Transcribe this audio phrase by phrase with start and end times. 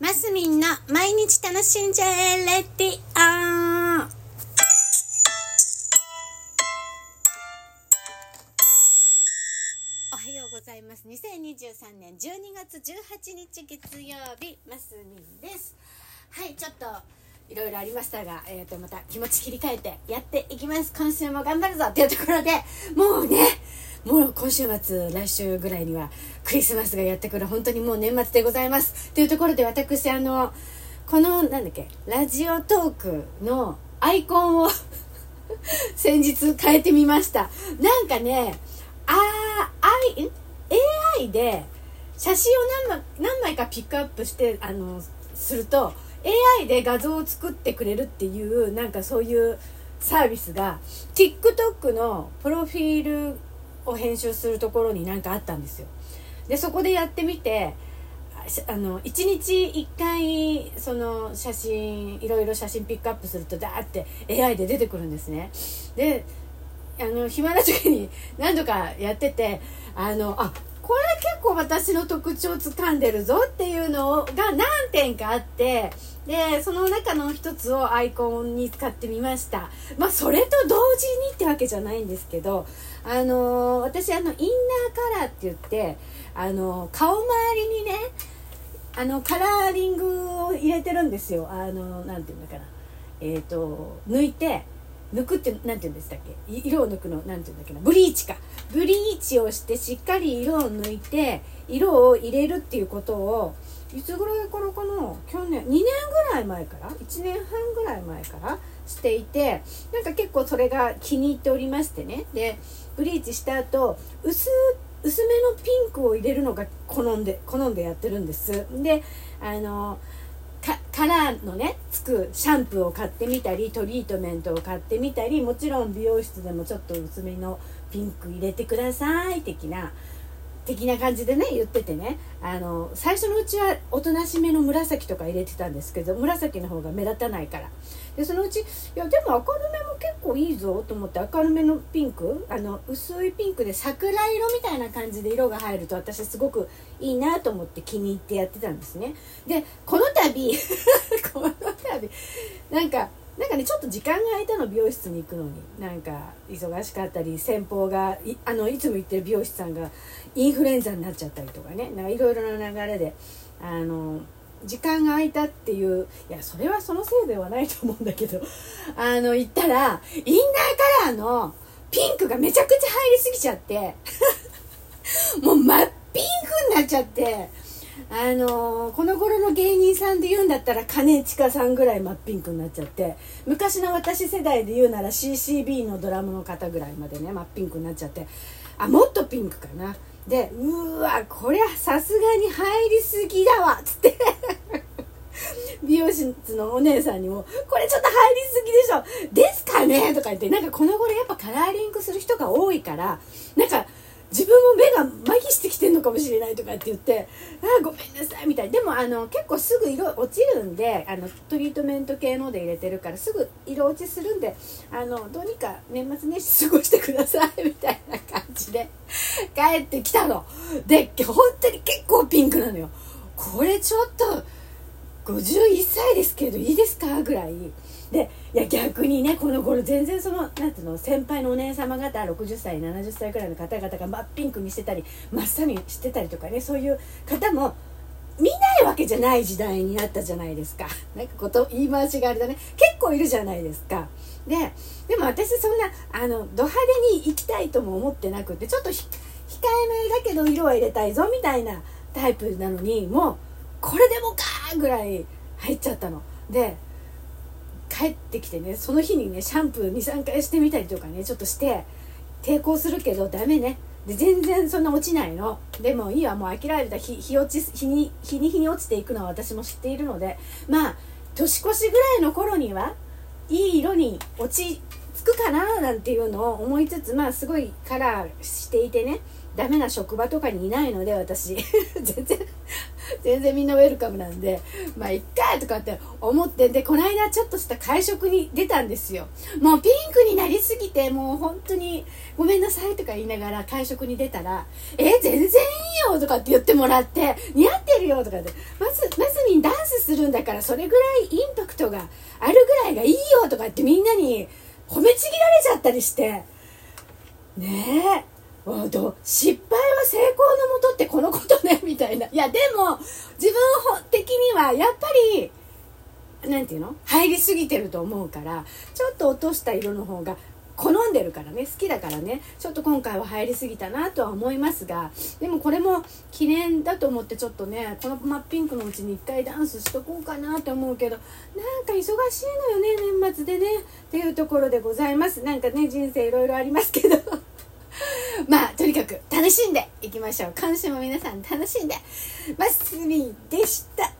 [0.00, 2.98] マスミンの毎日楽しんじゃえレディオ
[10.14, 11.02] おはようございます。
[11.08, 15.74] 2023年12月18日月曜日マスミンです。
[16.30, 16.86] はいちょっと
[17.52, 20.92] いろいろありましたが、えー、とまた気持ち切り替えてやっていきます。
[20.96, 22.52] 今週も頑張るぞっていうところで
[22.94, 23.48] もうね
[24.08, 26.10] もう今週末来週ぐらいには
[26.42, 29.12] クリスマスがやってくる本当にもう年末でございます。
[29.12, 30.50] というところで私あの
[31.06, 34.70] このなんだっけラジオトークのアイコンを
[35.94, 37.50] 先日変えてみました。
[37.78, 38.58] なんかね
[39.06, 40.30] あー I
[41.18, 41.64] AI で
[42.16, 45.02] 写真を何枚何枚かピックアップしてあの
[45.34, 45.92] すると
[46.58, 49.58] AI で画像を作ってくれるっていうなんかそういう
[50.00, 50.78] サービスが
[51.14, 53.38] TikTok のプロフィール
[53.88, 55.86] を編集するところに何かあったんですよ。
[56.48, 57.74] でそこでやってみて
[58.66, 65.50] あの1日1回その写真いろいろ写真ピックアップするとダーって AI で出てくるんですね。
[65.96, 66.24] で
[67.00, 69.60] あの暇な時に何度かやってて
[69.94, 74.58] あのあこれ結構私の特徴をつかんでるぞっていうのが何
[74.92, 75.90] 点かあって
[76.26, 79.70] でその中の一つをアイコンに使ってみました。
[79.96, 82.66] まあそれと同時にってわけじゃないんですけど
[83.04, 85.96] あのー、私あのインナーカラーって言って
[86.34, 87.24] あのー、顔周
[87.60, 87.92] りにね
[88.96, 91.48] あのカラーリングを入れてるんですよ。
[91.50, 92.68] あの何て言うんだかな。
[93.20, 94.64] えっ、と抜いて
[95.14, 96.68] 抜くって何て言うんでしたっけ？
[96.68, 97.80] 色を抜くの何て言うんだっけな？
[97.80, 98.36] ブリーチか。
[98.72, 103.54] ブリーチをしてしっかり色を抜いて色を入れるっていうことを
[103.96, 105.14] いつぐらいからかな？
[105.26, 112.24] 去年2年ぐらい前から？1年半ぐらい前からしていてなんか結構それが気に入っておりましてね。
[112.34, 112.58] で
[112.96, 114.50] ブリーチした後薄
[115.02, 118.66] 薄めのピンクを入れるのが好んで好んでやってるんです。
[118.82, 119.02] で
[119.40, 119.98] あの
[120.98, 127.60] カラーのねつくシャンプーを買ってみたりトリートメントを買ってみたりもちろん美容室でもちょっと薄めの
[127.92, 129.92] ピンク入れてください的な
[130.68, 132.18] 的な感じでね言っててね。
[132.40, 137.70] あの最初のうちはおとなしめの紫とか入れてたんですけど紫の方が目立たないから。
[138.16, 146.68] でそのうちいやでも明るめも結構いいぞと思って明るめのピンクあの薄いピンクで桜色みたいな感じで色が入ると私すごく
[147.00, 149.14] いいなと思って気に入ってやってたんですね。
[149.46, 150.52] でこの度
[152.78, 155.50] なんかなんかねちょっと時間が空いたの美容室に行くのに。
[155.80, 159.90] なんか忙しかったり先方がいあのいつも行ってる美容師さんが
[160.36, 161.90] インフルエンザになっちゃったりとかね。
[161.90, 163.14] なんかいろいろな流れで
[163.60, 164.20] あの
[164.64, 168.40] 時間が空いたっていういやそれはそのせいではないと思うんだけど。
[168.96, 171.54] あの行ったらインナーカラーの
[171.90, 173.94] ピンクがめちゃくちゃ入りすぎちゃって。
[175.42, 177.48] もう真っピンクになっちゃって。
[178.10, 183.16] あのー、この頃の芸人さんで言うんだったら兼近さんぐらい真っピンクになっちゃって
[183.46, 188.26] 昔の私世代で言うなら CCB のドラムの方ぐらいまでね真っピンクになっちゃって
[188.78, 189.96] あもっとピンクかな。
[190.26, 194.16] でうわこりゃさすがに入りすぎだわっつって。
[195.82, 199.32] 美容室のお姉さんにも「これちょっと入りすぎでしょ。
[199.32, 203.20] ですかね?」とか言ってなんかこの頃やっぱカラーリングする人が多いから
[203.56, 203.86] なんか
[204.30, 207.28] 自分も目が麻痺してきてんのかもしれないとかって言って
[207.62, 214.54] 「ああごめんなさい」みたいでもあの結構すぐ色落ちるんであのトリートメント系ので入れてるからすぐ色落ちするんで
[214.90, 218.88] あのどうにか年末年始過ごしてくださいみたいな感じで
[219.54, 220.44] 帰ってきたの。
[220.86, 222.90] で本当に結構ピンクなのよ。
[223.34, 224.42] これちょっと
[225.32, 227.22] 51歳ですけどいいですか？
[227.22, 227.54] ぐらい。
[228.10, 237.76] でいや逆にねこの頃全然そのなんていうの先輩のお姉様方60歳70歳くらいの方々が真っピンクにしてたり真っ青にしてたりとかねそういう方も
[238.40, 240.86] 見ないわけじゃない時代になったじゃないですか。
[241.14, 242.54] なんかこと言い回しがあれだね。
[242.54, 244.08] 結構いるじゃないですか。
[244.46, 244.56] で
[245.06, 246.74] でも私そんなあのド派
[247.10, 251.82] 手に行きたいとも思ってなくてちょっと控えめだけど色は入れたいぞみたいな
[252.14, 253.36] タイプなのにもう
[253.80, 255.24] これでもかーぐらい
[255.58, 256.22] 入っちゃったの。
[256.50, 256.76] で
[257.88, 261.84] 帰ってきてねその日にねシャンプー23回してみたりとかねちょっとして
[262.42, 263.78] 抵抗するけどダメね。
[264.06, 265.58] で全然そんな落ちないの。
[265.82, 266.96] でもいいわもう諦めた。
[266.96, 270.38] 日日落ち日に日に日に落ちていくのは私も知っているので。
[270.68, 270.96] まあ
[271.34, 272.94] 年越しぐらいの頃には
[273.48, 274.80] いい色に落ち
[275.14, 279.20] 着くかななんていうのを思いつつまあすごいカラーしていてね
[279.54, 281.56] ダメな職場とかにいないので私。
[282.02, 282.38] 全然
[283.22, 284.60] 全然みんなウェルカムなんで
[284.96, 289.28] まあいっかとかって思ってでこの間ちょっとした会食に出たんですよ。
[289.60, 292.04] もうピンクになりすぎてもう本当に
[292.36, 294.66] ごめんなさいとか言いながら会食に出たら
[294.98, 295.48] 「え全然いい
[296.12, 302.08] よ」とかって言ってもらって「似合ってるよ」とかって「まずまずみんダンスするんだからそれぐらいインパクトが
[302.40, 304.48] あるぐらいがいいよとかってみんなに
[304.88, 306.42] 褒めちぎられちゃったりして。
[307.56, 308.37] ねえ。
[309.24, 312.26] 失敗は成功のもとってこのことね みたいな。
[312.26, 312.98] いやでも
[313.40, 313.54] 自分
[314.10, 315.50] 的にはやっぱり
[316.48, 316.94] 何て言うの？
[317.04, 320.36] 入りすぎてると思うからちょっと落とした色の方が
[320.76, 322.40] 好んでるからね好きだからね。
[322.60, 325.10] ちょっと今回は入りすぎたなとは思いますが
[325.40, 333.66] でもこれも記念だと思ってちょっとねこの真っピンクのうちに一回ダンスしとこうかなって思うけどなんか忙しいのよね年末でね。
[333.80, 335.42] っていうところでございます。
[335.42, 337.16] なんかね人生いろいろありますけど。
[338.46, 340.52] まあとにかく楽しんでいきましょう。
[340.58, 341.94] 今週も皆さん楽しんで
[342.56, 344.17] ますみでした。